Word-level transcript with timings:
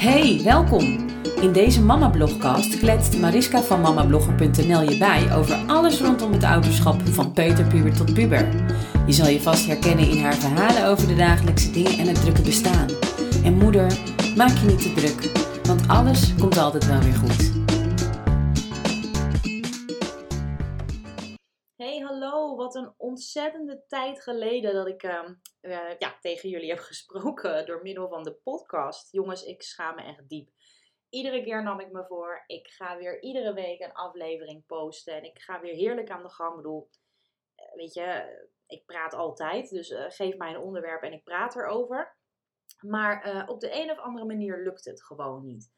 Hey, 0.00 0.40
welkom! 0.44 1.08
In 1.40 1.52
deze 1.52 1.82
Mama 1.82 2.08
Blogcast 2.08 2.78
kletst 2.78 3.18
Mariska 3.18 3.62
van 3.62 3.80
mamablogger.nl 3.80 4.90
je 4.90 4.96
bij 4.98 5.36
over 5.36 5.56
alles 5.66 6.00
rondom 6.00 6.32
het 6.32 6.44
ouderschap 6.44 7.08
van 7.08 7.32
peuterpuber 7.32 7.92
tot 7.92 8.14
puber. 8.14 8.48
Je 9.06 9.12
zal 9.12 9.28
je 9.28 9.40
vast 9.40 9.66
herkennen 9.66 10.08
in 10.08 10.22
haar 10.22 10.34
verhalen 10.34 10.86
over 10.86 11.08
de 11.08 11.16
dagelijkse 11.16 11.70
dingen 11.70 11.98
en 11.98 12.06
het 12.06 12.20
drukke 12.20 12.42
bestaan. 12.42 12.88
En 13.44 13.54
moeder, 13.54 13.92
maak 14.36 14.56
je 14.58 14.66
niet 14.66 14.82
te 14.82 14.92
druk, 14.94 15.30
want 15.62 15.88
alles 15.88 16.34
komt 16.38 16.58
altijd 16.58 16.86
wel 16.86 17.00
weer 17.00 17.14
goed. 17.14 17.59
Wat 22.30 22.74
een 22.74 22.94
ontzettende 22.96 23.84
tijd 23.86 24.22
geleden 24.22 24.74
dat 24.74 24.86
ik 24.86 25.02
ehm, 25.02 25.34
eh, 25.60 25.98
ja, 25.98 26.18
tegen 26.20 26.48
jullie 26.48 26.68
heb 26.68 26.78
gesproken 26.90 27.66
door 27.66 27.82
middel 27.82 28.08
van 28.08 28.22
de 28.22 28.34
podcast. 28.34 29.12
Jongens, 29.12 29.44
ik 29.44 29.62
schaam 29.62 29.94
me 29.94 30.02
echt 30.02 30.28
diep. 30.28 30.48
Iedere 31.08 31.42
keer 31.42 31.62
nam 31.62 31.80
ik 31.80 31.92
me 31.92 32.04
voor, 32.04 32.44
ik 32.46 32.68
ga 32.68 32.96
weer 32.96 33.22
iedere 33.22 33.54
week 33.54 33.80
een 33.80 33.92
aflevering 33.92 34.66
posten 34.66 35.14
en 35.14 35.24
ik 35.24 35.38
ga 35.38 35.60
weer 35.60 35.74
heerlijk 35.74 36.10
aan 36.10 36.22
de 36.22 36.30
gang. 36.30 36.50
Ik 36.50 36.56
bedoel, 36.56 36.90
eh, 37.54 37.74
weet 37.74 37.94
je, 37.94 38.38
ik 38.66 38.86
praat 38.86 39.14
altijd, 39.14 39.70
dus 39.70 39.90
eh, 39.90 40.04
geef 40.08 40.36
mij 40.36 40.50
een 40.50 40.60
onderwerp 40.60 41.02
en 41.02 41.12
ik 41.12 41.24
praat 41.24 41.56
erover. 41.56 42.16
Maar 42.80 43.44
op 43.48 43.60
de 43.60 43.80
een 43.82 43.90
of 43.90 43.98
andere 43.98 44.26
manier 44.26 44.62
lukt 44.62 44.84
het 44.84 45.04
gewoon 45.04 45.44
niet. 45.44 45.72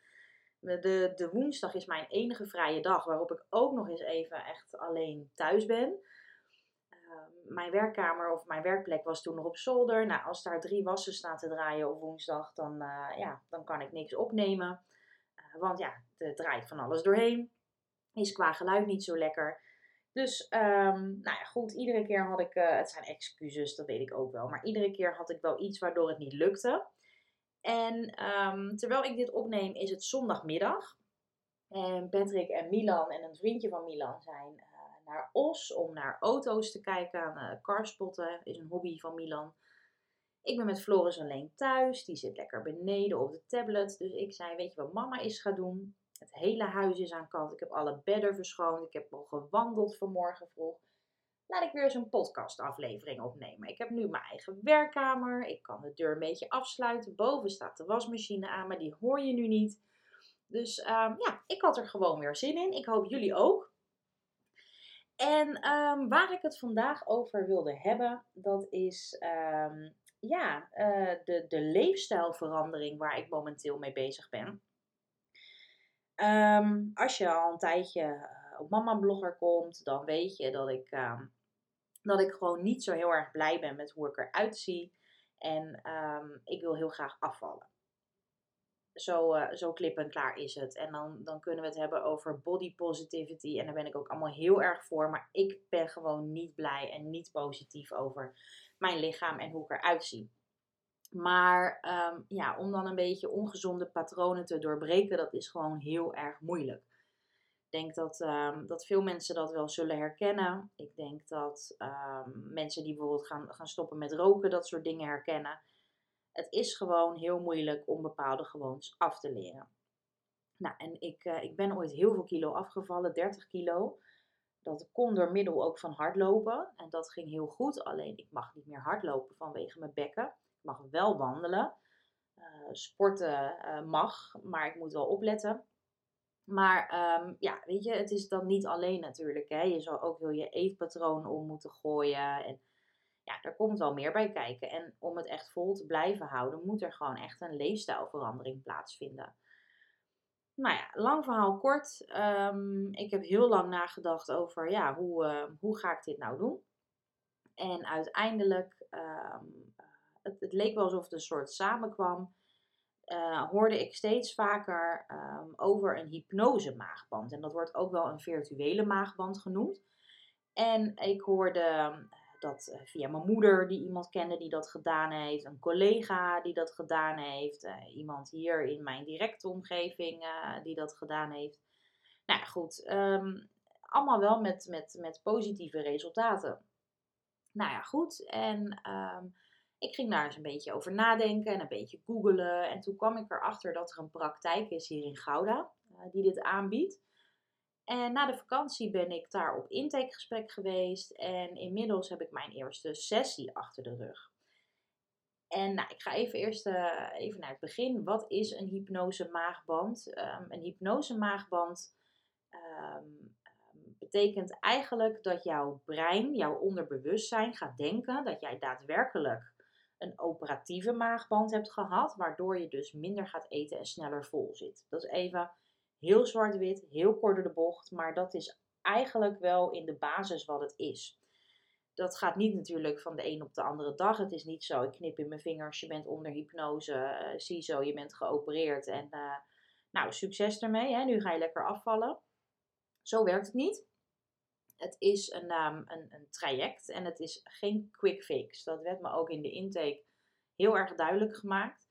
De, 0.58 1.12
de 1.14 1.28
woensdag 1.32 1.74
is 1.74 1.86
mijn 1.86 2.06
enige 2.08 2.46
vrije 2.46 2.80
dag 2.80 3.04
waarop 3.04 3.30
ik 3.30 3.46
ook 3.48 3.72
nog 3.72 3.88
eens 3.88 4.00
even 4.00 4.44
echt 4.44 4.76
alleen 4.76 5.30
thuis 5.34 5.66
ben. 5.66 6.00
Ehm, 7.52 7.54
mijn 7.54 7.70
werkkamer 7.70 8.30
of 8.30 8.46
mijn 8.46 8.62
werkplek 8.62 9.04
was 9.04 9.22
toen 9.22 9.34
nog 9.34 9.44
op 9.44 9.56
zolder. 9.56 10.06
Nou, 10.06 10.24
als 10.24 10.42
daar 10.42 10.60
drie 10.60 10.82
wassen 10.82 11.12
staan 11.12 11.36
te 11.36 11.48
draaien 11.48 11.90
op 11.90 12.00
woensdag, 12.00 12.52
dan, 12.52 12.82
uh, 12.82 13.18
ja, 13.18 13.42
dan 13.48 13.64
kan 13.64 13.80
ik 13.80 13.92
niks 13.92 14.14
opnemen. 14.14 14.84
Uh, 15.36 15.60
want 15.60 15.78
ja, 15.78 16.02
er 16.16 16.34
draait 16.34 16.68
van 16.68 16.78
alles 16.78 17.02
doorheen. 17.02 17.52
Is 18.12 18.32
qua 18.32 18.52
geluid 18.52 18.86
niet 18.86 19.04
zo 19.04 19.18
lekker. 19.18 19.60
Dus, 20.12 20.46
um, 20.50 21.20
nou 21.20 21.38
ja, 21.38 21.44
goed, 21.44 21.72
iedere 21.72 22.06
keer 22.06 22.26
had 22.26 22.40
ik, 22.40 22.54
uh, 22.54 22.76
het 22.76 22.90
zijn 22.90 23.04
excuses, 23.04 23.74
dat 23.74 23.86
weet 23.86 24.00
ik 24.00 24.14
ook 24.14 24.32
wel. 24.32 24.48
Maar 24.48 24.64
iedere 24.64 24.90
keer 24.90 25.16
had 25.16 25.30
ik 25.30 25.40
wel 25.40 25.60
iets 25.60 25.78
waardoor 25.78 26.08
het 26.08 26.18
niet 26.18 26.32
lukte. 26.32 26.86
En 27.60 28.24
um, 28.24 28.76
terwijl 28.76 29.04
ik 29.04 29.16
dit 29.16 29.30
opneem 29.30 29.74
is 29.74 29.90
het 29.90 30.02
zondagmiddag. 30.02 30.96
En 31.68 32.08
Patrick 32.08 32.48
en 32.48 32.68
Milan 32.68 33.10
en 33.10 33.22
een 33.22 33.36
vriendje 33.36 33.68
van 33.68 33.84
Milan 33.84 34.22
zijn 34.22 34.64
naar 35.04 35.30
Os 35.32 35.74
om 35.74 35.94
naar 35.94 36.16
auto's 36.20 36.72
te 36.72 36.80
kijken. 36.80 37.34
Uh, 37.36 37.60
carspotten 37.62 38.40
is 38.42 38.58
een 38.58 38.68
hobby 38.68 38.98
van 38.98 39.14
Milan. 39.14 39.54
Ik 40.42 40.56
ben 40.56 40.66
met 40.66 40.82
Floris 40.82 41.20
alleen 41.20 41.52
thuis. 41.54 42.04
Die 42.04 42.16
zit 42.16 42.36
lekker 42.36 42.62
beneden 42.62 43.20
op 43.20 43.32
de 43.32 43.42
tablet. 43.46 43.98
Dus 43.98 44.12
ik 44.12 44.32
zei, 44.32 44.56
weet 44.56 44.74
je 44.74 44.82
wat 44.82 44.92
mama 44.92 45.20
is 45.20 45.40
gaan 45.40 45.54
doen? 45.54 45.96
Het 46.18 46.34
hele 46.34 46.64
huis 46.64 46.98
is 46.98 47.12
aan 47.12 47.28
kant. 47.28 47.52
Ik 47.52 47.60
heb 47.60 47.70
alle 47.70 48.00
bedden 48.04 48.34
verschoond. 48.34 48.86
Ik 48.86 48.92
heb 48.92 49.12
al 49.12 49.24
gewandeld 49.24 49.96
vanmorgen 49.96 50.48
vroeg 50.48 50.80
laat 51.52 51.62
ik 51.62 51.72
weer 51.72 51.84
eens 51.84 51.94
een 51.94 52.08
podcastaflevering 52.08 53.20
opnemen. 53.20 53.68
Ik 53.68 53.78
heb 53.78 53.90
nu 53.90 54.08
mijn 54.08 54.22
eigen 54.22 54.58
werkkamer. 54.62 55.46
Ik 55.46 55.62
kan 55.62 55.80
de 55.80 55.94
deur 55.94 56.12
een 56.12 56.18
beetje 56.18 56.50
afsluiten. 56.50 57.14
Boven 57.14 57.50
staat 57.50 57.76
de 57.76 57.84
wasmachine 57.84 58.48
aan, 58.48 58.68
maar 58.68 58.78
die 58.78 58.94
hoor 59.00 59.20
je 59.20 59.32
nu 59.32 59.48
niet. 59.48 59.80
Dus 60.46 60.78
um, 60.78 61.14
ja, 61.18 61.42
ik 61.46 61.60
had 61.60 61.76
er 61.76 61.86
gewoon 61.86 62.18
weer 62.18 62.36
zin 62.36 62.56
in. 62.56 62.72
Ik 62.72 62.84
hoop 62.84 63.06
jullie 63.06 63.34
ook. 63.34 63.71
En 65.22 65.70
um, 65.70 66.08
waar 66.08 66.32
ik 66.32 66.42
het 66.42 66.58
vandaag 66.58 67.06
over 67.06 67.46
wilde 67.46 67.76
hebben, 67.76 68.24
dat 68.32 68.66
is 68.70 69.16
um, 69.20 69.94
ja, 70.18 70.68
uh, 70.74 71.24
de, 71.24 71.44
de 71.48 71.60
leefstijlverandering 71.60 72.98
waar 72.98 73.18
ik 73.18 73.30
momenteel 73.30 73.78
mee 73.78 73.92
bezig 73.92 74.28
ben. 74.28 74.62
als 76.94 77.18
je 77.18 77.32
al 77.32 77.52
een 77.52 77.58
tijdje 77.58 78.02
uh, 78.02 78.60
op 78.60 78.70
Mama 78.70 78.94
Blogger 78.94 79.36
komt, 79.36 79.84
dan 79.84 80.04
weet 80.04 80.36
je 80.36 80.50
dat 80.50 80.68
ik 80.68 80.90
dat 82.02 82.20
ik 82.20 82.32
gewoon 82.32 82.62
niet 82.62 82.84
zo 82.84 82.92
heel 82.92 83.12
erg 83.12 83.30
blij 83.30 83.60
ben 83.60 83.76
met 83.76 83.90
hoe 83.90 84.08
ik 84.08 84.18
eruit 84.18 84.56
zie. 84.56 84.94
En 85.38 85.80
ik 86.44 86.60
wil 86.60 86.76
heel 86.76 86.88
graag 86.88 87.16
afvallen. 87.20 87.71
Zo, 89.02 89.34
uh, 89.36 89.52
zo 89.52 89.72
klip 89.72 89.96
en 89.96 90.10
klaar 90.10 90.36
is 90.36 90.54
het. 90.54 90.76
En 90.76 90.92
dan, 90.92 91.18
dan 91.24 91.40
kunnen 91.40 91.60
we 91.60 91.68
het 91.68 91.78
hebben 91.78 92.04
over 92.04 92.40
body 92.40 92.74
positivity. 92.74 93.58
En 93.58 93.64
daar 93.64 93.74
ben 93.74 93.86
ik 93.86 93.96
ook 93.96 94.08
allemaal 94.08 94.32
heel 94.32 94.62
erg 94.62 94.84
voor. 94.84 95.10
Maar 95.10 95.28
ik 95.32 95.58
ben 95.68 95.88
gewoon 95.88 96.32
niet 96.32 96.54
blij 96.54 96.92
en 96.92 97.10
niet 97.10 97.30
positief 97.32 97.92
over 97.92 98.34
mijn 98.78 98.98
lichaam 98.98 99.38
en 99.38 99.50
hoe 99.50 99.64
ik 99.64 99.70
eruit 99.70 100.04
zie. 100.04 100.30
Maar 101.10 101.80
um, 102.12 102.24
ja, 102.28 102.58
om 102.58 102.70
dan 102.70 102.86
een 102.86 102.94
beetje 102.94 103.30
ongezonde 103.30 103.86
patronen 103.86 104.44
te 104.44 104.58
doorbreken, 104.58 105.16
dat 105.16 105.32
is 105.32 105.48
gewoon 105.48 105.78
heel 105.78 106.14
erg 106.14 106.40
moeilijk. 106.40 106.82
Ik 107.70 107.80
denk 107.80 107.94
dat, 107.94 108.20
um, 108.20 108.66
dat 108.66 108.86
veel 108.86 109.02
mensen 109.02 109.34
dat 109.34 109.52
wel 109.52 109.68
zullen 109.68 109.96
herkennen. 109.96 110.72
Ik 110.76 110.94
denk 110.96 111.28
dat 111.28 111.74
um, 111.78 112.52
mensen 112.52 112.82
die 112.82 112.94
bijvoorbeeld 112.94 113.26
gaan, 113.26 113.52
gaan 113.52 113.66
stoppen 113.66 113.98
met 113.98 114.12
roken, 114.12 114.50
dat 114.50 114.66
soort 114.66 114.84
dingen 114.84 115.06
herkennen. 115.06 115.60
Het 116.32 116.46
is 116.50 116.76
gewoon 116.76 117.16
heel 117.16 117.40
moeilijk 117.40 117.88
om 117.88 118.02
bepaalde 118.02 118.44
gewoontes 118.44 118.94
af 118.98 119.20
te 119.20 119.32
leren. 119.32 119.70
Nou, 120.56 120.74
en 120.78 121.00
ik, 121.00 121.24
uh, 121.24 121.42
ik 121.42 121.56
ben 121.56 121.76
ooit 121.76 121.90
heel 121.90 122.14
veel 122.14 122.24
kilo 122.24 122.52
afgevallen, 122.52 123.12
30 123.12 123.46
kilo. 123.46 123.98
Dat 124.62 124.88
kon 124.92 125.14
door 125.14 125.32
middel 125.32 125.64
ook 125.64 125.78
van 125.78 125.92
hardlopen. 125.92 126.72
En 126.76 126.90
dat 126.90 127.12
ging 127.12 127.28
heel 127.28 127.46
goed. 127.46 127.84
Alleen 127.84 128.16
ik 128.16 128.26
mag 128.30 128.54
niet 128.54 128.66
meer 128.66 128.80
hardlopen 128.80 129.36
vanwege 129.36 129.78
mijn 129.78 129.92
bekken. 129.94 130.24
Ik 130.24 130.62
mag 130.62 130.82
wel 130.90 131.16
wandelen. 131.16 131.74
Uh, 132.38 132.68
sporten 132.70 133.56
uh, 133.64 133.82
mag, 133.82 134.34
maar 134.42 134.66
ik 134.66 134.74
moet 134.74 134.92
wel 134.92 135.06
opletten. 135.06 135.66
Maar 136.44 136.94
um, 137.22 137.36
ja, 137.38 137.62
weet 137.64 137.84
je, 137.84 137.92
het 137.92 138.10
is 138.10 138.28
dan 138.28 138.46
niet 138.46 138.66
alleen 138.66 139.00
natuurlijk. 139.00 139.48
Hè. 139.48 139.62
Je 139.62 139.80
zal 139.80 140.02
ook 140.02 140.18
heel 140.18 140.30
je 140.30 140.48
eetpatroon 140.48 141.26
om 141.26 141.46
moeten 141.46 141.70
gooien. 141.70 142.44
En 142.44 142.60
ja, 143.24 143.42
er 143.42 143.56
komt 143.56 143.78
wel 143.78 143.92
meer 143.92 144.12
bij 144.12 144.32
kijken. 144.32 144.70
En 144.70 144.96
om 144.98 145.16
het 145.16 145.26
echt 145.26 145.52
vol 145.52 145.74
te 145.74 145.86
blijven 145.86 146.26
houden, 146.26 146.64
moet 146.64 146.82
er 146.82 146.92
gewoon 146.92 147.16
echt 147.16 147.40
een 147.40 147.56
leefstijlverandering 147.56 148.62
plaatsvinden. 148.62 149.34
Nou 150.54 150.74
ja, 150.74 150.88
lang 150.92 151.24
verhaal 151.24 151.58
kort. 151.58 152.12
Um, 152.16 152.92
ik 152.92 153.10
heb 153.10 153.22
heel 153.22 153.48
lang 153.48 153.68
nagedacht 153.68 154.30
over, 154.30 154.70
ja, 154.70 154.94
hoe, 154.94 155.24
uh, 155.24 155.44
hoe 155.60 155.78
ga 155.78 155.96
ik 155.96 156.04
dit 156.04 156.18
nou 156.18 156.38
doen? 156.38 156.64
En 157.54 157.86
uiteindelijk, 157.86 158.86
um, 158.90 159.74
het, 160.22 160.40
het 160.40 160.52
leek 160.52 160.74
wel 160.74 160.84
alsof 160.84 161.02
het 161.02 161.12
een 161.12 161.20
soort 161.20 161.50
samenkwam 161.50 162.34
uh, 163.06 163.48
hoorde 163.50 163.80
ik 163.80 163.94
steeds 163.94 164.34
vaker 164.34 165.06
um, 165.08 165.52
over 165.56 165.98
een 165.98 166.08
hypnose 166.08 166.76
maagband. 166.76 167.32
En 167.32 167.40
dat 167.40 167.52
wordt 167.52 167.74
ook 167.74 167.90
wel 167.92 168.06
een 168.06 168.20
virtuele 168.20 168.84
maagband 168.84 169.40
genoemd. 169.40 169.82
En 170.52 170.96
ik 170.96 171.20
hoorde 171.20 171.60
ehm, 171.60 172.02
dat 172.42 172.68
uh, 172.72 172.80
via 172.84 173.08
mijn 173.08 173.26
moeder, 173.26 173.68
die 173.68 173.84
iemand 173.84 174.08
kende 174.08 174.36
die 174.36 174.48
dat 174.48 174.70
gedaan 174.70 175.10
heeft, 175.10 175.44
een 175.44 175.58
collega 175.58 176.40
die 176.40 176.54
dat 176.54 176.72
gedaan 176.72 177.18
heeft, 177.18 177.64
uh, 177.64 177.96
iemand 177.96 178.30
hier 178.30 178.64
in 178.64 178.82
mijn 178.82 179.04
directe 179.04 179.48
omgeving 179.48 180.24
die 180.62 180.74
dat 180.74 180.96
gedaan 180.96 181.30
heeft. 181.30 181.60
Nou 182.26 182.40
ja, 182.40 182.46
goed, 182.46 182.90
um, 182.90 183.50
allemaal 183.80 184.18
wel 184.18 184.40
met, 184.40 184.66
met, 184.70 184.96
met 185.00 185.20
positieve 185.22 185.80
resultaten. 185.80 186.64
Nou 187.52 187.70
ja, 187.70 187.80
goed. 187.80 188.28
En 188.30 188.80
ik 189.78 189.94
ging 189.94 190.10
daar 190.10 190.24
eens 190.24 190.36
een 190.36 190.42
beetje 190.42 190.72
over 190.72 190.92
nadenken 190.92 191.52
en 191.52 191.60
een 191.60 191.68
beetje 191.68 192.00
googelen. 192.06 192.70
En 192.70 192.80
toen 192.80 192.96
kwam 192.96 193.16
ik 193.16 193.30
erachter 193.30 193.72
dat 193.72 193.92
er 193.92 193.98
een 193.98 194.10
praktijk 194.10 194.70
is 194.70 194.88
hier 194.88 195.04
in 195.04 195.16
Gouda 195.16 195.70
die 196.12 196.22
dit 196.22 196.40
aanbiedt. 196.40 197.00
En 197.84 198.12
na 198.12 198.26
de 198.26 198.36
vakantie 198.36 198.90
ben 198.90 199.10
ik 199.10 199.30
daar 199.30 199.56
op 199.56 199.70
intakegesprek 199.70 200.50
geweest. 200.50 201.10
En 201.10 201.54
inmiddels 201.54 202.08
heb 202.08 202.20
ik 202.20 202.30
mijn 202.30 202.50
eerste 202.50 202.94
sessie 202.94 203.56
achter 203.56 203.82
de 203.82 203.96
rug. 203.96 204.30
En 205.48 205.74
nou, 205.74 205.88
ik 205.88 206.02
ga 206.02 206.14
even 206.14 206.38
eerst 206.38 206.66
uh, 206.66 207.08
even 207.14 207.40
naar 207.40 207.50
het 207.50 207.60
begin. 207.60 208.04
Wat 208.04 208.24
is 208.30 208.50
een 208.50 208.68
hypnose 208.68 209.28
maagband? 209.30 210.18
Um, 210.18 210.46
een 210.48 210.62
hypnose 210.62 211.18
maagband 211.18 211.96
um, 212.50 213.36
betekent 213.98 214.58
eigenlijk 214.60 215.22
dat 215.22 215.44
jouw 215.44 215.82
brein, 215.84 216.34
jouw 216.34 216.54
onderbewustzijn 216.54 217.56
gaat 217.56 217.76
denken 217.76 218.24
dat 218.24 218.40
jij 218.40 218.58
daadwerkelijk 218.58 219.52
een 219.98 220.18
operatieve 220.18 220.92
maagband 220.92 221.50
hebt 221.50 221.72
gehad, 221.72 222.14
waardoor 222.14 222.58
je 222.58 222.68
dus 222.68 222.92
minder 222.92 223.28
gaat 223.28 223.50
eten 223.50 223.78
en 223.78 223.84
sneller 223.84 224.24
vol 224.24 224.54
zit. 224.54 224.86
Dat 224.88 225.04
is 225.04 225.10
even 225.10 225.50
heel 226.02 226.26
zwart-wit, 226.26 226.86
heel 226.90 227.18
kort 227.18 227.34
door 227.34 227.44
de 227.44 227.52
bocht, 227.52 227.90
maar 227.90 228.14
dat 228.14 228.34
is 228.34 228.60
eigenlijk 228.80 229.38
wel 229.38 229.70
in 229.70 229.84
de 229.84 229.94
basis 229.94 230.44
wat 230.44 230.60
het 230.60 230.74
is. 230.76 231.20
Dat 231.94 232.18
gaat 232.18 232.36
niet 232.36 232.54
natuurlijk 232.54 233.00
van 233.00 233.16
de 233.16 233.26
een 233.26 233.42
op 233.42 233.54
de 233.54 233.62
andere 233.62 233.94
dag. 233.94 234.16
Het 234.16 234.32
is 234.32 234.44
niet 234.44 234.64
zo, 234.64 234.82
ik 234.82 234.90
knip 234.90 235.18
in 235.18 235.28
mijn 235.28 235.40
vingers, 235.40 235.80
je 235.80 235.86
bent 235.86 236.06
onder 236.06 236.32
hypnose, 236.32 236.92
uh, 236.92 237.38
zie 237.38 237.62
zo, 237.62 237.82
je 237.82 237.92
bent 237.92 238.14
geopereerd 238.14 238.86
en 238.86 239.08
uh, 239.10 239.36
nou, 239.90 240.12
succes 240.12 240.58
ermee, 240.58 240.94
hè? 240.94 241.04
nu 241.04 241.20
ga 241.20 241.32
je 241.32 241.38
lekker 241.38 241.66
afvallen. 241.66 242.20
Zo 243.02 243.24
werkt 243.24 243.46
het 243.46 243.54
niet. 243.54 243.86
Het 244.76 244.96
is 244.98 245.32
um, 245.34 245.50
een, 245.50 246.06
een 246.10 246.26
traject 246.30 246.90
en 246.90 247.04
het 247.04 247.18
is 247.20 247.40
geen 247.44 247.88
quick 247.90 248.22
fix. 248.22 248.64
Dat 248.64 248.82
werd 248.82 249.00
me 249.00 249.10
ook 249.10 249.30
in 249.30 249.42
de 249.42 249.50
intake 249.50 250.04
heel 250.56 250.76
erg 250.76 250.94
duidelijk 250.94 251.36
gemaakt. 251.36 251.81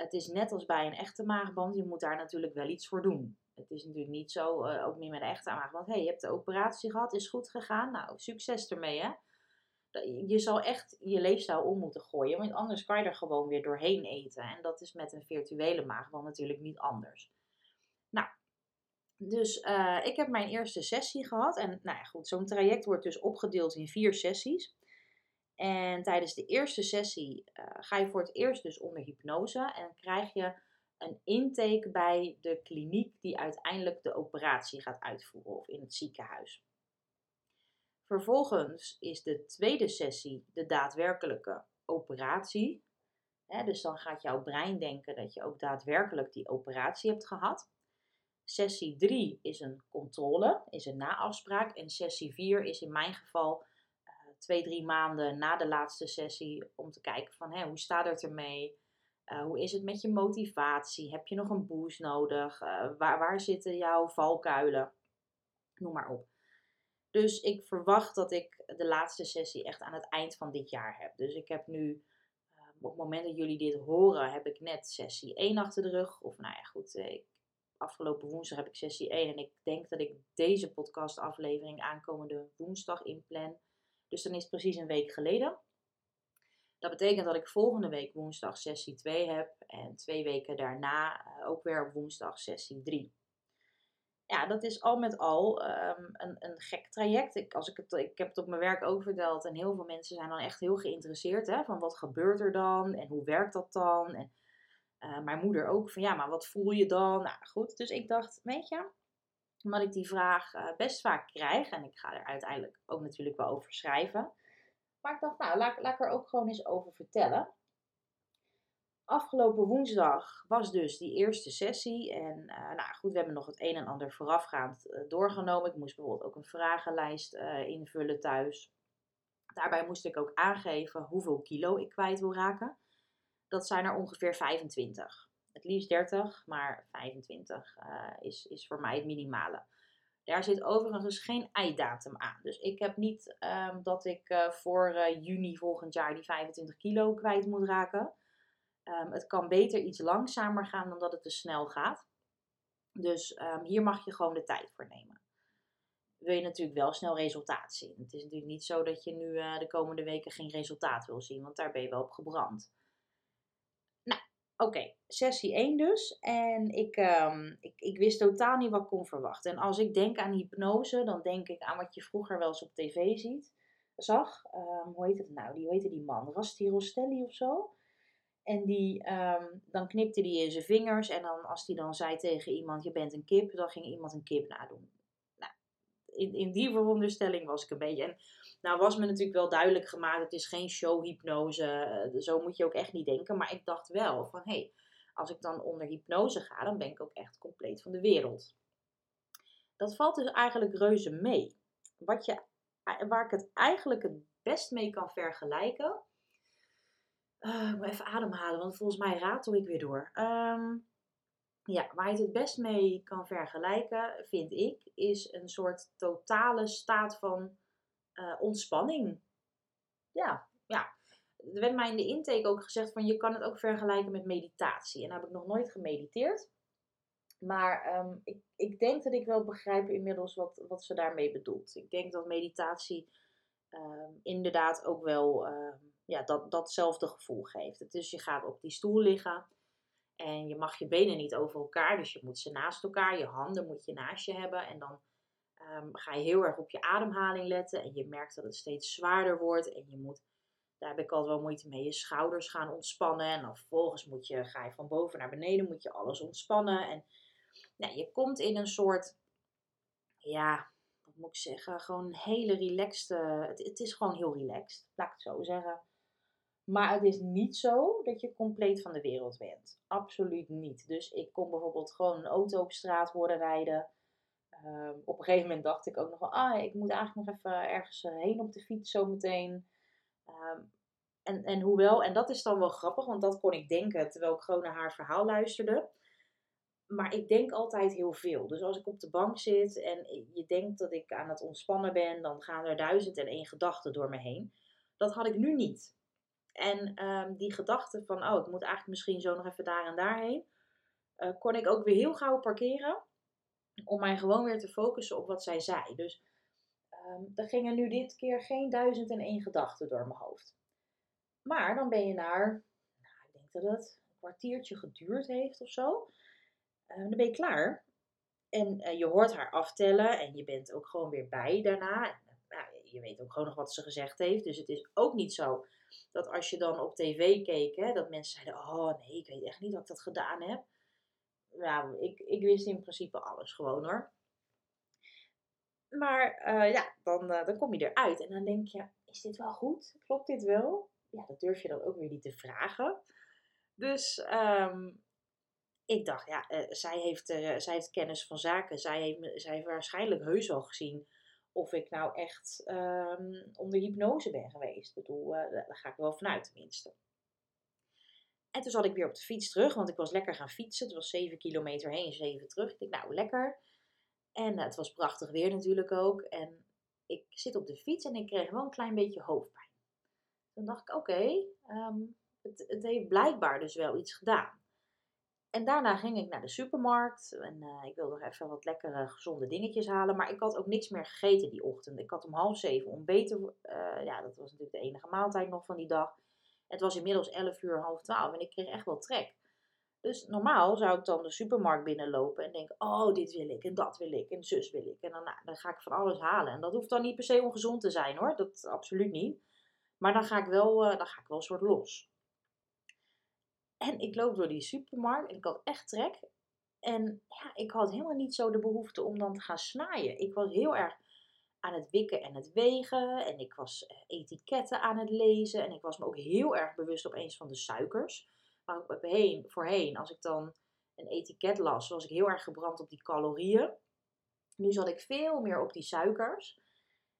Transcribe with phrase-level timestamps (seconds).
[0.00, 3.02] Het is net als bij een echte maagband, je moet daar natuurlijk wel iets voor
[3.02, 3.38] doen.
[3.54, 5.86] Het is natuurlijk niet zo, uh, ook niet met een echte maagband.
[5.86, 7.92] Hé, hey, je hebt de operatie gehad, is goed gegaan.
[7.92, 9.10] Nou, succes ermee hè.
[10.26, 13.62] Je zal echt je leefstijl om moeten gooien, want anders kan je er gewoon weer
[13.62, 14.42] doorheen eten.
[14.42, 17.32] En dat is met een virtuele maagband natuurlijk niet anders.
[18.10, 18.26] Nou,
[19.16, 21.58] dus uh, ik heb mijn eerste sessie gehad.
[21.58, 24.74] En nou ja, goed, zo'n traject wordt dus opgedeeld in vier sessies.
[25.60, 29.94] En tijdens de eerste sessie uh, ga je voor het eerst dus onder hypnose en
[29.96, 30.54] krijg je
[30.98, 36.64] een intake bij de kliniek die uiteindelijk de operatie gaat uitvoeren of in het ziekenhuis.
[38.06, 42.84] Vervolgens is de tweede sessie de daadwerkelijke operatie.
[43.64, 47.70] dus dan gaat jouw brein denken dat je ook daadwerkelijk die operatie hebt gehad.
[48.44, 51.76] Sessie 3 is een controle, is een naafspraak.
[51.76, 53.68] En sessie 4 is in mijn geval
[54.40, 58.22] twee, drie maanden na de laatste sessie om te kijken van hey, hoe staat het
[58.22, 58.78] ermee?
[59.26, 61.10] Uh, hoe is het met je motivatie?
[61.10, 62.60] Heb je nog een boost nodig?
[62.60, 64.92] Uh, waar, waar zitten jouw valkuilen?
[65.74, 66.28] Noem maar op.
[67.10, 70.96] Dus ik verwacht dat ik de laatste sessie echt aan het eind van dit jaar
[70.98, 71.16] heb.
[71.16, 72.04] Dus ik heb nu,
[72.80, 76.20] op het moment dat jullie dit horen, heb ik net sessie 1 achter de rug.
[76.20, 77.20] Of nou ja, goed,
[77.76, 83.02] afgelopen woensdag heb ik sessie 1 en ik denk dat ik deze podcastaflevering aankomende woensdag
[83.02, 83.58] inplan.
[84.10, 85.58] Dus dan is het precies een week geleden.
[86.78, 91.48] Dat betekent dat ik volgende week woensdag sessie 2 heb en twee weken daarna eh,
[91.48, 93.12] ook weer woensdag sessie 3.
[94.26, 97.34] Ja, dat is al met al um, een, een gek traject.
[97.34, 99.84] Ik, als ik, het, ik heb het op mijn werk ook verteld en heel veel
[99.84, 101.46] mensen zijn dan echt heel geïnteresseerd.
[101.46, 104.14] Hè, van wat gebeurt er dan en hoe werkt dat dan?
[104.14, 104.32] En
[105.00, 107.22] uh, mijn moeder ook van ja, maar wat voel je dan?
[107.22, 108.90] Nou goed, dus ik dacht, weet je,
[109.64, 113.36] omdat ik die vraag uh, best vaak krijg en ik ga er uiteindelijk ook natuurlijk
[113.36, 114.32] wel over schrijven.
[115.00, 117.54] Maar ik dacht, nou, laat, ik er ook gewoon eens over vertellen.
[119.04, 122.12] Afgelopen woensdag was dus die eerste sessie.
[122.12, 125.70] En uh, nou goed, we hebben nog het een en ander voorafgaand doorgenomen.
[125.70, 127.34] Ik moest bijvoorbeeld ook een vragenlijst
[127.66, 128.72] invullen thuis.
[129.54, 132.78] Daarbij moest ik ook aangeven hoeveel kilo ik kwijt wil raken
[133.50, 135.29] dat zijn er ongeveer 25.
[135.52, 139.64] Het liefst 30, maar 25 uh, eh, is, is voor mij het minimale.
[140.24, 142.38] Daar zit overigens geen einddatum aan.
[142.42, 143.36] Dus ik heb niet
[143.70, 148.14] um, dat ik uh, voor uh, juni volgend jaar die 25 kilo kwijt moet raken.
[148.84, 152.06] Um, het kan beter iets langzamer gaan dan dat het te snel gaat.
[152.92, 155.20] Dus um, hier mag je gewoon de tijd voor nemen.
[156.18, 157.94] Wil je natuurlijk wel snel resultaat zien.
[157.98, 161.42] Het is natuurlijk niet zo dat je nu de komende weken geen resultaat wil zien,
[161.42, 162.72] want daar ben je wel op gebrand.
[164.62, 166.18] Oké, sessie 1 dus.
[166.20, 169.52] En ik, um, ik, ik wist totaal niet wat ik kon verwachten.
[169.52, 172.62] En als ik denk aan hypnose, dan denk ik aan wat je vroeger wel eens
[172.62, 173.52] op tv ziet,
[173.96, 174.44] zag.
[174.54, 175.54] Um, hoe heet het nou?
[175.54, 176.30] Die, hoe heette die man?
[176.34, 177.74] Rasti Rostelli of zo?
[178.42, 181.08] En die, um, dan knipte hij in zijn vingers.
[181.08, 184.12] En dan, als hij dan zei tegen iemand, je bent een kip, dan ging iemand
[184.12, 184.90] een kip nadoen.
[185.36, 185.52] Nou,
[186.06, 188.04] in, in die veronderstelling was ik een beetje.
[188.04, 188.16] En
[188.60, 191.64] nou was me natuurlijk wel duidelijk gemaakt, het is geen showhypnose,
[192.12, 193.36] eh, zo moet je ook echt niet denken.
[193.36, 194.72] Maar ik dacht wel van, hé, hey,
[195.14, 198.54] als ik dan onder hypnose ga, dan ben ik ook echt compleet van de wereld.
[199.76, 201.58] Dat valt dus eigenlijk reuze mee.
[201.98, 202.42] Wat je,
[202.82, 206.02] eh, waar ik het eigenlijk het best mee kan vergelijken.
[207.40, 210.10] Uh, ik moet even ademhalen, want volgens mij ratel ik weer door.
[210.12, 210.76] Ehm,
[211.64, 216.66] ja, waar je het het best mee kan vergelijken, vind ik, is een soort totale
[216.66, 217.58] staat van
[218.20, 219.20] uh, ontspanning.
[220.12, 220.98] Ja, ja.
[221.36, 224.24] Er werd mij in de intake ook gezegd van je kan het ook vergelijken met
[224.24, 225.02] meditatie.
[225.02, 226.48] En daar heb ik nog nooit gemediteerd.
[227.38, 231.74] Maar um, ik, ik denk dat ik wel begrijp inmiddels wat, wat ze daarmee bedoelt.
[231.74, 233.08] Ik denk dat meditatie
[233.70, 237.92] um, inderdaad ook wel um, ja, dat, datzelfde gevoel geeft.
[237.92, 239.46] Dus je gaat op die stoel liggen
[240.16, 241.96] en je mag je benen niet over elkaar.
[241.96, 244.66] Dus je moet ze naast elkaar, je handen moet je naast je hebben.
[244.66, 245.00] En dan
[245.76, 247.82] um, ga je heel erg op je ademhaling letten.
[247.82, 249.72] En je merkt dat het steeds zwaarder wordt.
[249.72, 250.22] En je moet,
[250.78, 253.26] daar heb ik altijd wel moeite mee, je schouders gaan ontspannen.
[253.26, 256.88] En dan vervolgens moet je, ga je van boven naar beneden, moet je alles ontspannen.
[256.88, 257.04] En
[257.76, 259.16] nou, je komt in een soort,
[260.18, 260.70] ja,
[261.04, 265.06] wat moet ik zeggen, gewoon een hele relaxed, het, het is gewoon heel relaxed, laat
[265.06, 265.82] ik het zo zeggen.
[266.64, 269.80] Maar het is niet zo dat je compleet van de wereld bent.
[269.86, 270.86] Absoluut niet.
[270.86, 273.88] Dus ik kon bijvoorbeeld gewoon een auto op straat horen rijden.
[274.64, 277.36] Ehm, op een gegeven moment dacht ik ook nog wel, ah, ik moet eigenlijk nog
[277.36, 279.68] even ergens eh, heen op de fiets zometeen.
[280.26, 280.72] Um,
[281.22, 284.34] en, en hoewel, en dat is dan wel grappig, want dat kon ik denken terwijl
[284.34, 285.88] ik gewoon naar haar verhaal luisterde.
[286.86, 288.46] Maar ik denk altijd heel veel.
[288.46, 291.92] Dus als ik op de bank zit en je denkt dat ik aan het ontspannen
[291.92, 294.52] ben, dan gaan er duizend en één gedachten door me heen.
[294.96, 295.98] Dat had ik nu niet.
[296.52, 299.96] En ehm, die gedachte van, oh, ik moet eigenlijk misschien zo nog even daar en
[299.96, 300.44] daarheen,
[301.18, 303.02] uh, kon ik ook weer heel gauw parkeren.
[303.84, 305.94] Om mij gewoon weer te focussen op wat zij zei.
[305.94, 306.22] Dus
[307.06, 310.56] um, er gingen nu dit keer geen duizend en één gedachten door mijn hoofd.
[311.42, 312.64] Maar dan ben je naar,
[312.98, 316.10] nou, ik denk dat het een kwartiertje geduurd heeft of zo.
[316.88, 317.84] Uh, dan ben je klaar.
[318.48, 322.20] En uh, je hoort haar aftellen en je bent ook gewoon weer bij daarna.
[322.48, 324.44] Nou, je weet ook gewoon nog wat ze gezegd heeft.
[324.44, 325.64] Dus het is ook niet zo
[326.12, 329.44] dat als je dan op tv keek, hè, dat mensen zeiden: Oh nee, ik weet
[329.44, 330.64] echt niet dat ik dat gedaan heb.
[331.52, 334.12] Nou, ik, ik wist in principe alles gewoon hoor.
[335.88, 339.36] Maar uh, ja, dan, uh, dan kom je eruit en dan denk je: Is dit
[339.36, 339.96] wel goed?
[340.06, 340.90] Klopt dit wel?
[341.08, 343.02] Ja, dat durf je dan ook weer niet te vragen.
[343.74, 345.02] Dus um,
[345.84, 347.26] ik dacht, ja, uh, zij, heeft,
[347.56, 348.78] zij heeft kennis van zaken.
[348.78, 351.08] Zij heeft, zij waarschijnlijk heus al gezien
[351.52, 354.96] of ik nou echt um, onder hypnose ben geweest.
[354.96, 356.94] Ik bedoel, daar ga ik wel vanuit tenminste.
[358.50, 360.86] En toen zat ik weer op de fiets terug, want ik was lekker gaan fietsen.
[360.86, 362.70] Het was 7 kilometer heen, 7 terug.
[362.78, 363.60] Ik dacht, nou, lekker.
[364.32, 366.20] En uh, het was prachtig weer natuurlijk ook.
[366.20, 366.64] En
[367.06, 369.68] ik zit op de fiets en ik kreeg wel een klein beetje hoofdpijn.
[370.54, 374.60] Toen dacht ik, oké, um, het, het heeft blijkbaar dus wel iets gedaan.
[375.50, 379.08] En daarna ging ik naar de supermarkt en uh, ik wilde nog even wat lekkere
[379.08, 380.16] gezonde dingetjes halen.
[380.16, 381.98] Maar ik had ook niks meer gegeten die ochtend.
[381.98, 383.54] Ik had om half zeven ontbeten.
[383.62, 386.18] Uh, ja, dat was natuurlijk de enige maaltijd nog van die dag.
[386.70, 389.34] Het was inmiddels 11 uur, half 12 en ik kreeg echt wel trek.
[390.00, 393.74] Dus normaal zou ik dan de supermarkt binnenlopen en denken: Oh, dit wil ik en
[393.74, 395.00] dat wil ik en zus wil ik.
[395.00, 396.52] En dan, nou, dan ga ik van alles halen.
[396.52, 399.40] En dat hoeft dan niet per se ongezond te zijn hoor, dat absoluut niet.
[399.98, 402.10] Maar dan ga ik wel, uh, dan ga ik wel een soort los.
[403.76, 406.20] En ik loop door die supermarkt en ik had echt trek.
[406.80, 410.18] En ja, ik had helemaal niet zo de behoefte om dan te gaan snijden.
[410.18, 410.96] Ik was heel erg
[411.60, 413.26] aan het wikken en het wegen.
[413.26, 415.64] En ik was eh, etiketten aan het lezen.
[415.64, 418.30] En ik was me ook heel erg bewust opeens van de suikers.
[418.64, 420.54] Waar ik heen, voorheen, als ik dan
[420.94, 423.70] een etiket las, was ik heel erg gebrand op die calorieën.
[424.56, 426.60] Nu zat ik veel meer op die suikers.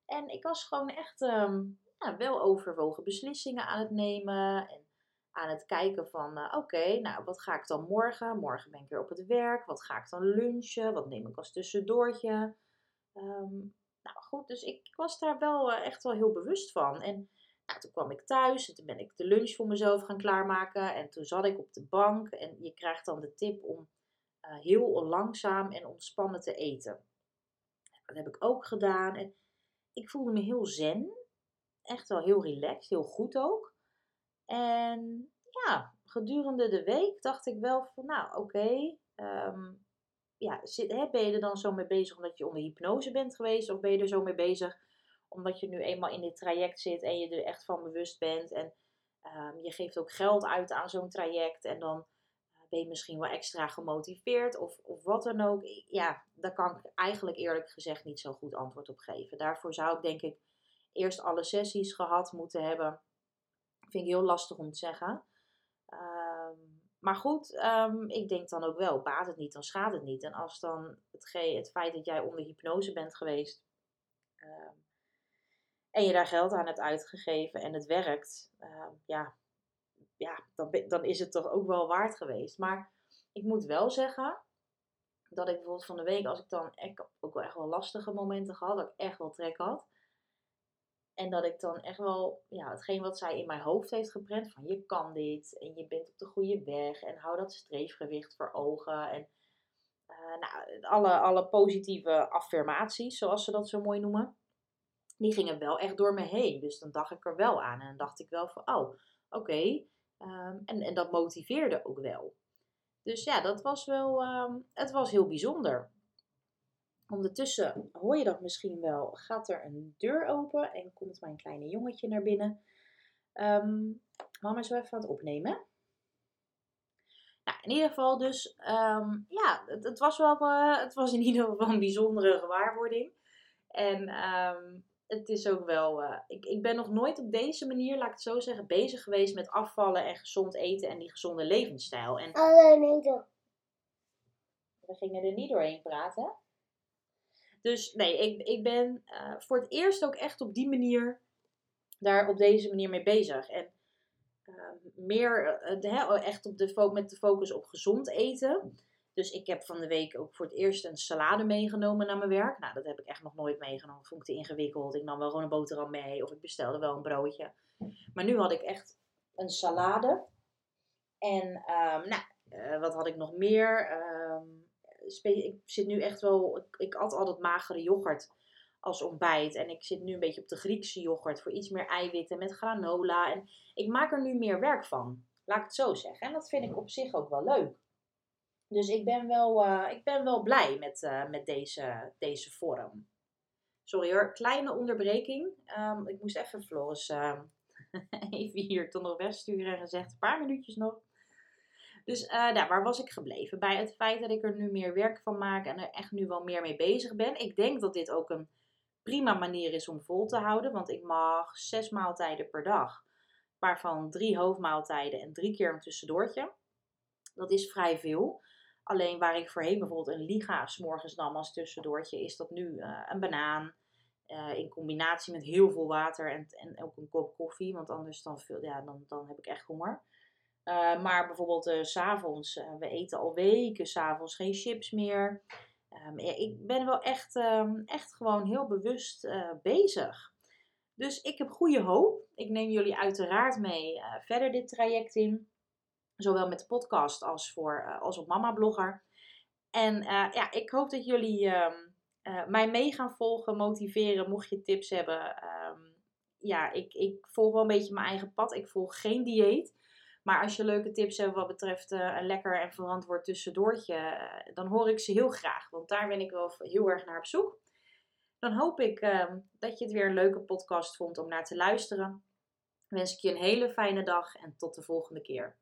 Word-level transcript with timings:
En 0.07 0.29
ik 0.29 0.43
was 0.43 0.65
gewoon 0.65 0.89
echt 0.89 1.21
um, 1.21 1.81
ja, 1.99 2.17
wel 2.17 2.43
overwogen 2.43 3.05
beslissingen 3.05 3.67
aan 3.67 3.81
het 3.81 3.91
nemen. 3.91 4.69
En 4.69 4.87
aan 5.31 5.49
het 5.49 5.65
kijken 5.65 6.09
van, 6.09 6.39
uh, 6.39 6.55
oké, 6.57 7.01
nou, 7.01 7.25
wat 7.25 7.43
ga 7.43 7.55
ik 7.55 7.67
dan 7.67 7.87
morgen? 7.89 8.39
Morgen 8.39 8.71
ben 8.71 8.81
ik 8.81 8.89
weer 8.89 9.03
op 9.03 9.09
het 9.09 9.27
werk. 9.27 9.67
Wat 9.67 9.83
ga 9.83 9.99
ik 9.99 10.09
dan 10.09 10.23
lunchen? 10.23 10.93
Wat 10.93 11.09
neem 11.09 11.27
ik 11.27 11.37
als 11.37 11.53
tussendoortje? 11.53 12.57
Um, 13.15 13.75
nou 14.03 14.17
goed, 14.17 14.47
dus 14.47 14.63
ik 14.63 14.95
was 14.97 15.19
daar 15.19 15.39
wel 15.39 15.73
uh, 15.73 15.87
echt 15.87 16.03
wel 16.03 16.13
heel 16.13 16.33
bewust 16.33 16.73
van. 16.73 17.03
En 17.03 17.31
nou, 17.67 17.81
toen 17.81 17.91
kwam 17.91 18.11
ik 18.11 18.27
thuis 18.27 18.69
en 18.69 18.75
toen 18.75 18.87
ben 18.87 18.99
ik 18.99 19.13
de 19.17 19.25
lunch 19.25 19.55
voor 19.55 19.67
mezelf 19.67 20.03
gaan 20.03 20.19
klaarmaken. 20.19 20.95
En 20.95 21.11
toen 21.11 21.25
zat 21.25 21.45
ik 21.45 21.59
op 21.59 21.73
de 21.73 21.87
bank 21.87 22.29
en 22.29 22.63
je 22.63 22.75
krijgt 22.75 23.05
dan 23.05 23.21
de 23.21 23.35
tip 23.35 23.65
om 23.65 23.89
uh, 24.43 24.59
heel 24.59 25.05
langzaam 25.05 25.73
en 25.73 25.87
ontspannen 25.87 26.41
te 26.41 26.55
eten. 26.55 27.05
Dat 28.05 28.17
heb 28.17 28.27
ik 28.27 28.45
ook 28.45 28.67
gedaan. 28.67 29.17
En 29.17 29.35
ik 29.93 30.11
voelde 30.11 30.33
me 30.33 30.41
heel 30.41 30.67
zen. 30.67 31.19
Echt 31.83 32.09
wel 32.09 32.21
heel 32.21 32.43
relaxed, 32.43 32.89
heel 32.91 33.03
goed 33.03 33.37
ook. 33.37 33.75
En 34.45 35.33
ja, 35.67 35.95
gedurende 36.05 36.69
de 36.69 36.83
week 36.83 37.23
dacht 37.23 37.47
ik 37.47 37.61
wel 37.61 37.87
van, 37.95 38.07
nou 38.07 38.27
oké, 38.29 38.39
okay, 38.39 38.99
um, 39.15 39.87
ja, 40.41 40.61
zit, 40.63 41.11
ben 41.11 41.27
je 41.27 41.33
er 41.33 41.41
dan 41.41 41.57
zo 41.57 41.73
mee 41.73 41.87
bezig 41.87 42.17
omdat 42.17 42.39
je 42.39 42.47
onder 42.47 42.63
hypnose 42.63 43.11
bent 43.11 43.35
geweest? 43.35 43.71
Of 43.71 43.81
ben 43.81 43.93
je 43.93 43.99
er 43.99 44.09
zo 44.09 44.23
mee 44.23 44.35
bezig 44.35 44.77
omdat 45.29 45.61
je 45.61 45.69
nu 45.69 45.83
eenmaal 45.83 46.11
in 46.11 46.21
dit 46.21 46.37
traject 46.37 46.81
zit 46.81 47.03
en 47.03 47.19
je 47.19 47.29
er 47.29 47.45
echt 47.45 47.65
van 47.65 47.83
bewust 47.83 48.19
bent? 48.19 48.53
En 48.53 48.75
um, 49.23 49.63
je 49.63 49.73
geeft 49.73 49.99
ook 49.99 50.13
geld 50.13 50.45
uit 50.45 50.73
aan 50.73 50.89
zo'n 50.89 51.09
traject 51.09 51.65
en 51.65 51.81
dan 51.81 51.97
uh, 51.97 52.69
ben 52.69 52.81
je 52.81 52.89
misschien 52.89 53.19
wel 53.19 53.31
extra 53.31 53.67
gemotiveerd 53.67 54.59
of, 54.59 54.79
of 54.79 55.05
wat 55.05 55.23
dan 55.23 55.41
ook. 55.41 55.61
Ja, 55.87 56.25
daar 56.35 56.55
kan 56.55 56.77
ik 56.77 56.91
eigenlijk 56.95 57.37
eerlijk 57.37 57.71
gezegd 57.71 58.05
niet 58.05 58.21
zo 58.21 58.33
goed 58.33 58.55
antwoord 58.55 58.89
op 58.89 58.99
geven. 58.99 59.39
Daarvoor 59.39 59.75
zou 59.75 59.97
ik 59.97 60.03
denk 60.03 60.23
ik 60.23 60.39
eerst 60.93 61.21
alle 61.21 61.45
sessies 61.45 61.93
gehad 61.93 62.33
moeten 62.33 62.63
hebben 62.63 63.03
Vind 63.91 64.05
ik 64.05 64.11
heel 64.11 64.23
lastig 64.23 64.57
om 64.57 64.71
te 64.71 64.79
zeggen. 64.79 65.25
Um, 65.87 66.30
maar 67.01 67.17
goed, 67.17 67.55
um, 67.55 68.09
ik 68.09 68.29
denk 68.29 68.49
dan 68.49 68.65
ook 68.65 68.79
wel, 68.79 69.03
baat 69.03 69.27
het 69.27 69.37
niet, 69.37 69.53
dan 69.53 69.63
schaadt 69.63 69.95
het 69.95 70.03
niet. 70.03 70.23
En 70.23 70.33
als 70.33 70.61
dan 70.61 70.97
het, 71.11 71.33
het 71.33 71.71
feit 71.71 71.95
dat 71.95 72.05
jij 72.05 72.21
onder 72.21 72.45
hypnose 72.45 72.93
bent 72.93 73.17
geweest 73.17 73.65
um, 74.45 74.85
en 75.91 76.05
je 76.05 76.13
daar 76.13 76.27
geld 76.27 76.53
aan 76.53 76.67
hebt 76.67 76.81
uitgegeven 76.81 77.61
en 77.61 77.73
het 77.73 77.87
werkt, 77.87 78.53
ja, 79.05 79.35
ja 80.17 80.45
dan, 80.55 80.85
dan 80.89 81.05
is 81.05 81.19
het 81.19 81.33
toch 81.33 81.51
ook 81.51 81.67
wel 81.67 81.87
waard 81.87 82.17
geweest. 82.17 82.59
Maar 82.59 82.93
ik 83.33 83.43
moet 83.43 83.65
wel 83.65 83.91
zeggen 83.91 84.43
dat 85.29 85.49
ik 85.49 85.55
bijvoorbeeld 85.55 85.85
van 85.85 85.97
de 85.97 86.03
week, 86.03 86.27
als 86.27 86.41
ik 86.41 86.49
dan 86.49 86.73
ook 87.21 87.35
wel 87.35 87.43
echt 87.43 87.55
wel 87.55 87.67
lastige 87.67 88.13
momenten 88.13 88.55
gehad, 88.55 88.77
dat 88.77 88.89
ik 88.89 88.97
echt 88.97 89.19
wel 89.19 89.31
trek 89.31 89.57
had. 89.57 89.87
En 91.21 91.31
dat 91.31 91.45
ik 91.45 91.61
dan 91.61 91.81
echt 91.81 91.99
wel, 91.99 92.45
ja, 92.49 92.71
hetgeen 92.71 93.03
wat 93.03 93.19
zij 93.19 93.39
in 93.39 93.47
mijn 93.47 93.61
hoofd 93.61 93.91
heeft 93.91 94.11
geprent, 94.11 94.53
van 94.53 94.65
je 94.67 94.83
kan 94.87 95.13
dit 95.13 95.59
en 95.59 95.75
je 95.75 95.87
bent 95.87 96.09
op 96.09 96.19
de 96.19 96.25
goede 96.25 96.63
weg 96.65 97.03
en 97.03 97.17
hou 97.17 97.37
dat 97.37 97.53
streefgewicht 97.53 98.37
voor 98.37 98.53
ogen. 98.53 99.11
En 99.11 99.29
uh, 100.09 100.39
nou, 100.41 100.83
alle, 100.83 101.19
alle 101.19 101.49
positieve 101.49 102.31
affirmaties, 102.31 103.19
zoals 103.19 103.45
ze 103.45 103.51
dat 103.51 103.69
zo 103.69 103.81
mooi 103.81 104.01
noemen, 104.01 104.37
die 105.17 105.33
gingen 105.33 105.59
wel 105.59 105.79
echt 105.79 105.97
door 105.97 106.15
me 106.15 106.23
heen. 106.23 106.61
Dus 106.61 106.79
dan 106.79 106.91
dacht 106.91 107.11
ik 107.11 107.27
er 107.27 107.37
wel 107.37 107.63
aan 107.63 107.81
en 107.81 107.87
dan 107.87 107.97
dacht 107.97 108.21
ik 108.21 108.29
wel 108.29 108.49
van, 108.49 108.75
oh, 108.75 108.95
oké. 109.29 109.85
Um, 110.19 110.63
en, 110.65 110.81
en 110.81 110.95
dat 110.95 111.13
motiveerde 111.13 111.85
ook 111.85 112.01
wel. 112.01 112.35
Dus 113.03 113.25
ja, 113.25 113.41
dat 113.41 113.63
was 113.63 113.85
wel, 113.85 114.23
um, 114.23 114.69
het 114.73 114.91
was 114.91 115.11
heel 115.11 115.27
bijzonder. 115.27 115.91
Ondertussen 117.11 117.91
hoor 117.93 118.17
je 118.17 118.25
dat 118.25 118.41
misschien 118.41 118.81
wel, 118.81 119.11
gaat 119.13 119.49
er 119.49 119.65
een 119.65 119.95
deur 119.99 120.27
open 120.27 120.73
en 120.73 120.93
komt 120.93 121.21
mijn 121.21 121.37
kleine 121.37 121.69
jongetje 121.69 122.09
naar 122.09 122.23
binnen. 122.23 122.61
Um, 123.35 124.03
mama 124.41 124.59
is 124.59 124.69
wel 124.69 124.79
even 124.79 124.93
aan 124.93 125.01
het 125.01 125.11
opnemen. 125.11 125.65
Nou, 127.45 127.59
in 127.63 127.71
ieder 127.71 127.89
geval 127.89 128.19
dus, 128.19 128.57
um, 128.59 129.27
ja, 129.29 129.63
het, 129.67 129.85
het, 129.85 129.99
was 129.99 130.19
wel, 130.19 130.43
uh, 130.43 130.79
het 130.79 130.95
was 130.95 131.13
in 131.13 131.21
ieder 131.21 131.45
geval 131.45 131.69
een 131.69 131.79
bijzondere 131.79 132.39
gewaarwording. 132.39 133.13
En 133.69 134.09
um, 134.09 134.85
het 135.07 135.29
is 135.29 135.49
ook 135.49 135.67
wel, 135.67 136.03
uh, 136.03 136.19
ik, 136.29 136.45
ik 136.45 136.63
ben 136.63 136.77
nog 136.77 136.91
nooit 136.91 137.19
op 137.19 137.33
deze 137.33 137.67
manier, 137.67 137.97
laat 137.97 138.07
ik 138.07 138.13
het 138.13 138.23
zo 138.23 138.41
zeggen, 138.41 138.67
bezig 138.67 139.03
geweest 139.03 139.35
met 139.35 139.51
afvallen 139.51 140.05
en 140.05 140.17
gezond 140.17 140.55
eten 140.55 140.89
en 140.89 140.99
die 140.99 141.11
gezonde 141.11 141.45
levensstijl. 141.45 142.19
En, 142.19 142.33
Alleen 142.33 142.83
eten. 142.83 143.27
We 144.81 144.95
gingen 144.95 145.25
er 145.25 145.33
niet 145.33 145.51
doorheen 145.51 145.83
praten. 145.83 146.33
Dus 147.61 147.95
nee, 147.95 148.19
ik, 148.19 148.47
ik 148.49 148.63
ben 148.63 149.03
uh, 149.07 149.35
voor 149.39 149.61
het 149.61 149.73
eerst 149.73 150.05
ook 150.05 150.15
echt 150.15 150.41
op 150.41 150.55
die 150.55 150.69
manier 150.69 151.21
daar 151.99 152.29
op 152.29 152.37
deze 152.37 152.69
manier 152.69 152.89
mee 152.89 153.03
bezig. 153.03 153.49
En 153.49 153.73
uh, 154.45 154.55
meer 154.95 155.61
uh, 155.83 156.27
echt 156.27 156.47
op 156.47 156.59
de, 156.59 156.91
met 156.93 157.11
de 157.11 157.17
focus 157.17 157.53
op 157.53 157.65
gezond 157.65 158.09
eten. 158.09 158.79
Dus 159.15 159.31
ik 159.31 159.47
heb 159.47 159.65
van 159.65 159.81
de 159.81 159.87
week 159.87 160.19
ook 160.19 160.35
voor 160.35 160.47
het 160.47 160.55
eerst 160.55 160.85
een 160.85 160.97
salade 160.97 161.45
meegenomen 161.45 162.07
naar 162.07 162.19
mijn 162.19 162.31
werk. 162.31 162.59
Nou, 162.59 162.75
dat 162.75 162.87
heb 162.87 163.01
ik 163.01 163.07
echt 163.07 163.23
nog 163.23 163.35
nooit 163.35 163.59
meegenomen. 163.59 164.05
Vond 164.05 164.21
ik 164.21 164.27
te 164.27 164.35
ingewikkeld. 164.35 164.95
Ik 164.95 165.03
nam 165.03 165.19
wel 165.19 165.29
gewoon 165.29 165.43
een 165.43 165.49
boterham 165.51 165.91
mee 165.91 166.23
of 166.23 166.31
ik 166.31 166.41
bestelde 166.41 166.79
wel 166.79 166.97
een 166.97 167.03
broodje. 167.03 167.53
Maar 168.15 168.25
nu 168.25 168.39
had 168.39 168.53
ik 168.53 168.61
echt 168.61 168.99
een 169.35 169.49
salade. 169.49 170.27
En 171.19 171.63
ehm, 171.67 172.09
nou, 172.09 172.23
eh, 172.49 172.81
wat 172.81 172.95
had 172.95 173.07
ik 173.07 173.17
nog 173.17 173.37
meer? 173.37 173.89
Ehm, 173.89 174.49
ik 175.19 175.61
zit 175.65 175.87
nu 175.87 176.01
echt 176.01 176.21
wel. 176.21 176.57
Ik, 176.57 176.77
ik 176.77 176.95
at 176.95 177.13
altijd 177.13 177.39
magere 177.39 177.83
yoghurt 177.83 178.29
als 178.81 179.03
ontbijt. 179.03 179.55
En 179.55 179.69
ik 179.69 179.83
zit 179.83 180.03
nu 180.03 180.13
een 180.13 180.21
beetje 180.21 180.41
op 180.41 180.49
de 180.49 180.57
Griekse 180.57 181.01
yoghurt 181.01 181.41
voor 181.41 181.53
iets 181.53 181.69
meer 181.69 181.87
eiwitten 181.87 182.39
met 182.39 182.53
granola. 182.53 183.33
En 183.33 183.49
ik 183.75 183.89
maak 183.89 184.13
er 184.13 184.23
nu 184.23 184.35
meer 184.35 184.61
werk 184.61 184.85
van. 184.85 185.25
Laat 185.45 185.59
ik 185.59 185.65
het 185.65 185.75
zo 185.75 185.95
zeggen. 185.95 186.27
En 186.27 186.33
dat 186.33 186.49
vind 186.49 186.65
ik 186.65 186.77
op 186.77 186.91
zich 186.91 187.15
ook 187.15 187.29
wel 187.29 187.45
leuk. 187.45 187.79
Dus 188.69 188.89
ik 188.89 189.05
ben 189.05 189.27
wel, 189.27 189.67
uh, 189.67 189.87
ik 189.91 190.05
ben 190.05 190.25
wel 190.25 190.43
blij 190.43 190.79
met, 190.79 191.03
uh, 191.03 191.29
met 191.29 191.47
deze, 191.47 192.13
deze 192.19 192.51
vorm. 192.51 193.09
Sorry 193.85 194.13
hoor, 194.13 194.33
kleine 194.33 194.73
onderbreking. 194.73 195.53
Um, 195.79 196.09
ik 196.09 196.21
moest 196.21 196.37
even 196.37 196.63
Floris 196.63 197.09
uh, 197.09 197.41
even 198.31 198.61
hier 198.61 198.91
toch 198.91 199.03
nog 199.03 199.17
wegsturen 199.17 199.73
en 199.73 199.79
gezegd, 199.79 200.13
een 200.13 200.19
paar 200.19 200.41
minuutjes 200.41 200.77
nog. 200.77 201.01
Dus 202.11 202.25
uh, 202.25 202.69
waar 202.69 202.83
was 202.83 203.01
ik 203.01 203.11
gebleven? 203.11 203.59
Bij 203.59 203.77
het 203.77 203.95
feit 203.95 204.21
dat 204.21 204.31
ik 204.31 204.45
er 204.45 204.57
nu 204.57 204.71
meer 204.71 204.95
werk 204.95 205.21
van 205.21 205.39
maak 205.39 205.67
en 205.67 205.79
er 205.79 205.91
echt 205.91 206.11
nu 206.11 206.27
wel 206.27 206.43
meer 206.43 206.63
mee 206.63 206.77
bezig 206.77 207.15
ben. 207.15 207.39
Ik 207.39 207.57
denk 207.57 207.81
dat 207.81 207.93
dit 207.93 208.11
ook 208.11 208.31
een 208.31 208.49
prima 209.03 209.35
manier 209.35 209.73
is 209.73 209.89
om 209.89 210.03
vol 210.03 210.27
te 210.27 210.37
houden, 210.37 210.73
want 210.73 210.89
ik 210.89 211.03
mag 211.03 211.57
zes 211.57 211.91
maaltijden 211.91 212.51
per 212.51 212.63
dag, 212.63 213.05
waarvan 213.59 214.11
drie 214.11 214.39
hoofdmaaltijden 214.39 215.21
en 215.21 215.33
drie 215.33 215.57
keer 215.57 215.73
een 215.73 215.81
tussendoortje. 215.81 216.53
Dat 217.35 217.51
is 217.51 217.73
vrij 217.73 217.99
veel. 217.99 218.43
Alleen 218.83 219.19
waar 219.19 219.37
ik 219.37 219.51
voorheen 219.51 219.79
bijvoorbeeld 219.79 220.17
een 220.17 220.25
liga 220.25 220.69
morgens 220.79 221.15
nam 221.15 221.37
als 221.37 221.53
tussendoortje, 221.53 222.23
is 222.25 222.37
dat 222.37 222.51
nu 222.51 222.69
uh, 222.69 223.03
een 223.09 223.21
banaan. 223.21 223.75
Uh, 224.27 224.59
in 224.59 224.69
combinatie 224.69 225.33
met 225.33 225.43
heel 225.43 225.71
veel 225.71 225.87
water 225.87 226.33
en, 226.33 226.47
en 226.51 226.83
ook 226.83 226.97
een 226.97 227.09
kop 227.09 227.37
koffie. 227.37 227.75
Want 227.75 227.91
anders 227.91 228.23
dan, 228.23 228.41
ja, 228.61 228.81
dan, 228.81 229.05
dan 229.07 229.29
heb 229.29 229.39
ik 229.39 229.47
echt 229.47 229.65
honger. 229.67 230.03
Uh, 230.65 231.03
maar 231.03 231.27
bijvoorbeeld 231.27 231.67
uh, 231.67 231.83
s'avonds, 231.83 232.55
we 232.79 232.89
eten 232.89 233.19
al 233.19 233.35
weken 233.35 233.87
s'avonds 233.87 234.35
geen 234.35 234.55
chips 234.55 234.91
meer. 234.91 235.43
Um, 236.09 236.19
ik 236.19 236.67
ben 236.67 236.87
wel 236.87 237.01
echt, 237.01 237.35
um, 237.35 237.83
echt 237.87 238.15
gewoon 238.15 238.47
heel 238.47 238.67
bewust 238.67 239.29
bezig. 239.63 240.33
Dus 240.95 241.21
ik 241.21 241.39
heb 241.39 241.51
goede 241.51 241.81
hoop. 241.81 242.27
Ik 242.35 242.49
neem 242.49 242.71
jullie 242.71 242.97
uiteraard 242.97 243.59
mee 243.59 244.01
verder 244.21 244.53
dit 244.53 244.69
traject 244.69 245.15
in. 245.15 245.51
Zowel 246.17 246.49
met 246.49 246.59
de 246.59 246.67
podcast 246.67 247.23
als, 247.23 247.53
voor, 247.53 247.99
als 248.01 248.19
op 248.19 248.27
Mama 248.27 248.53
Blogger. 248.53 249.05
En 249.71 250.03
ja, 250.03 250.53
ik 250.53 250.71
hoop 250.71 250.91
dat 250.91 251.05
jullie 251.05 251.45
uh, 251.45 252.47
mij 252.47 252.71
mee 252.71 252.93
gaan 252.93 253.13
volgen, 253.13 253.57
motiveren, 253.57 254.31
mocht 254.31 254.49
je 254.49 254.63
tips 254.63 254.91
hebben. 254.91 255.43
Ja, 256.39 256.73
ik, 256.73 256.95
ik 256.95 257.27
volg 257.27 257.53
wel 257.53 257.63
een 257.63 257.69
beetje 257.69 257.95
mijn 257.95 258.07
eigen 258.07 258.35
pad. 258.35 258.55
Ik 258.55 258.69
volg 258.69 259.01
geen 259.01 259.25
dieet. 259.25 259.79
Maar 260.23 260.43
als 260.43 260.57
je 260.57 260.65
leuke 260.65 260.93
tips 260.93 261.17
hebt 261.17 261.35
wat 261.35 261.47
betreft 261.47 261.91
een 261.91 262.27
lekker 262.27 262.61
en 262.61 262.73
verantwoord 262.73 263.25
tussendoortje, 263.25 264.31
dan 264.55 264.67
hoor 264.67 264.89
ik 264.89 265.01
ze 265.01 265.13
heel 265.13 265.31
graag. 265.31 265.71
Want 265.71 265.89
daar 265.89 266.09
ben 266.09 266.21
ik 266.21 266.31
wel 266.31 266.55
heel 266.59 266.91
erg 266.91 267.07
naar 267.07 267.19
op 267.19 267.27
zoek. 267.27 267.59
Dan 268.39 268.53
hoop 268.53 268.81
ik 268.81 269.01
ehm, 269.01 269.39
dat 269.59 269.79
je 269.79 269.85
het 269.85 269.95
weer 269.95 270.07
een 270.07 270.15
leuke 270.15 270.41
podcast 270.41 270.97
vond 270.97 271.19
om 271.19 271.29
naar 271.29 271.45
te 271.45 271.57
luisteren. 271.57 272.25
wens 272.89 273.13
ik 273.13 273.19
je 273.19 273.31
een 273.31 273.37
hele 273.37 273.71
fijne 273.71 274.03
dag 274.03 274.35
en 274.35 274.55
tot 274.57 274.75
de 274.75 274.83
volgende 274.83 275.21
keer. 275.21 275.57